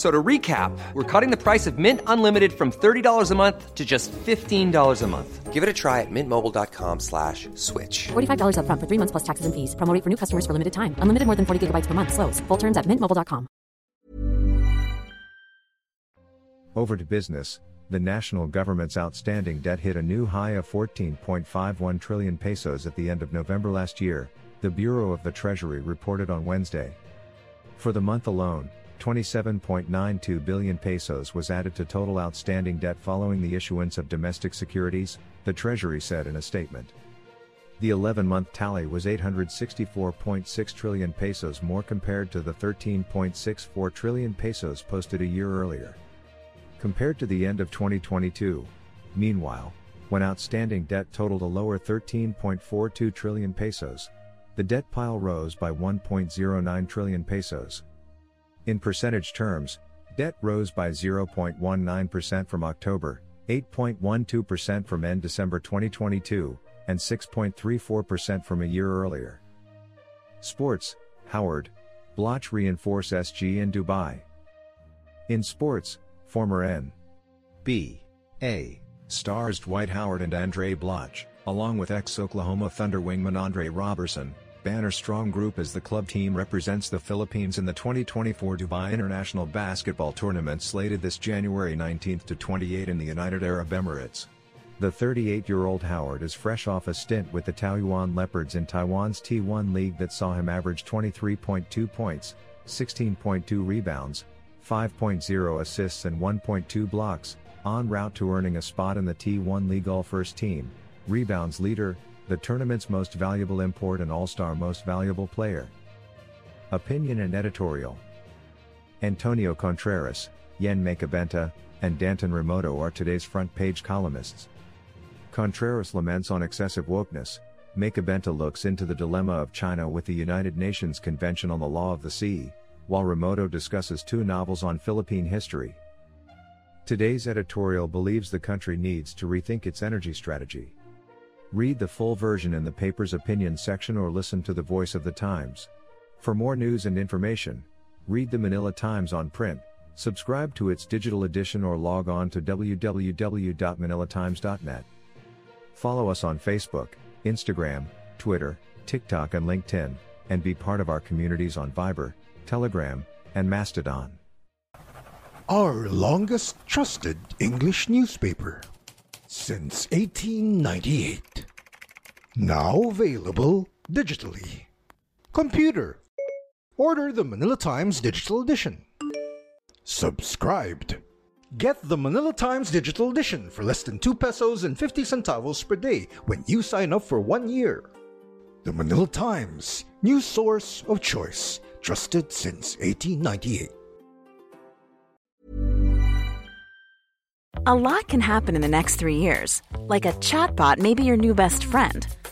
[0.00, 3.84] So to recap, we're cutting the price of Mint Unlimited from $30 a month to
[3.84, 5.52] just $15 a month.
[5.52, 8.08] Give it a try at mintmobile.com slash switch.
[8.08, 9.74] $45 up front for three months plus taxes and fees.
[9.74, 10.94] Promo rate for new customers for limited time.
[11.00, 12.14] Unlimited more than 40 gigabytes per month.
[12.14, 12.40] Slows.
[12.48, 13.46] Full terms at mintmobile.com.
[16.74, 17.60] Over to business.
[17.90, 23.10] The national government's outstanding debt hit a new high of 14.51 trillion pesos at the
[23.10, 24.30] end of November last year,
[24.62, 26.94] the Bureau of the Treasury reported on Wednesday.
[27.76, 28.70] For the month alone,
[29.00, 35.18] 27.92 billion pesos was added to total outstanding debt following the issuance of domestic securities,
[35.44, 36.92] the Treasury said in a statement.
[37.80, 44.82] The 11 month tally was 864.6 trillion pesos more compared to the 13.64 trillion pesos
[44.82, 45.96] posted a year earlier.
[46.78, 48.66] Compared to the end of 2022,
[49.16, 49.72] meanwhile,
[50.10, 54.10] when outstanding debt totaled a lower 13.42 trillion pesos,
[54.56, 57.82] the debt pile rose by 1.09 trillion pesos.
[58.70, 59.80] In percentage terms,
[60.16, 66.56] debt rose by 0.19% from October, 8.12% from end December 2022,
[66.86, 69.40] and 6.34% from a year earlier.
[70.38, 70.94] Sports,
[71.26, 71.68] Howard.
[72.16, 74.20] Blatche reinforce SG in Dubai.
[75.30, 76.92] In sports, former N.
[77.64, 78.00] B.
[78.40, 78.80] A.
[79.08, 85.30] Stars Dwight Howard and Andray Blatche, along with ex-Oklahoma Thunder wingman Andre Roberson, Banner Strong
[85.30, 90.60] Group as the club team represents the Philippines in the 2024 Dubai International Basketball Tournament
[90.60, 94.26] slated this January 19 to 28 in the United Arab Emirates.
[94.78, 99.72] The 38-year-old Howard is fresh off a stint with the Taoyuan Leopards in Taiwan's T1
[99.72, 102.34] League that saw him average 23.2 points,
[102.66, 104.24] 16.2 rebounds,
[104.68, 109.88] 5.0 assists and 1.2 blocks, en route to earning a spot in the T1 League
[109.88, 110.70] All-First Team,
[111.08, 111.96] rebounds leader,
[112.30, 115.66] the tournament's most valuable import and all-star most valuable player.
[116.70, 117.98] Opinion and editorial.
[119.02, 120.28] Antonio Contreras,
[120.60, 121.50] Yen Makabenta,
[121.82, 124.46] and Danton Remoto are today's front page columnists.
[125.32, 127.40] Contreras laments on excessive wokeness.
[127.76, 131.92] Macabenta looks into the dilemma of China with the United Nations Convention on the Law
[131.92, 132.52] of the Sea,
[132.86, 135.74] while Remoto discusses two novels on Philippine history.
[136.86, 140.72] Today's editorial believes the country needs to rethink its energy strategy.
[141.52, 145.02] Read the full version in the paper's opinion section or listen to the voice of
[145.02, 145.66] the Times.
[146.20, 147.64] For more news and information,
[148.06, 149.58] read the Manila Times on print,
[149.96, 154.84] subscribe to its digital edition or log on to www.manilatimes.net.
[155.74, 156.90] Follow us on Facebook,
[157.24, 157.86] Instagram,
[158.18, 158.56] Twitter,
[158.86, 159.96] TikTok and LinkedIn,
[160.28, 162.14] and be part of our communities on Viber,
[162.46, 163.04] Telegram,
[163.34, 164.12] and Mastodon.
[165.48, 168.60] Our longest trusted English newspaper
[169.26, 171.29] since 1898.
[172.36, 174.66] Now available digitally.
[175.32, 175.98] Computer.
[176.76, 178.84] Order the Manila Times Digital Edition.
[179.82, 180.98] Subscribed.
[181.58, 185.74] Get the Manila Times Digital Edition for less than 2 pesos and 50 centavos per
[185.74, 187.90] day when you sign up for one year.
[188.62, 193.70] The Manila Times, news source of choice, trusted since 1898.
[197.66, 199.60] A lot can happen in the next three years.
[199.80, 202.06] Like a chatbot may be your new best friend.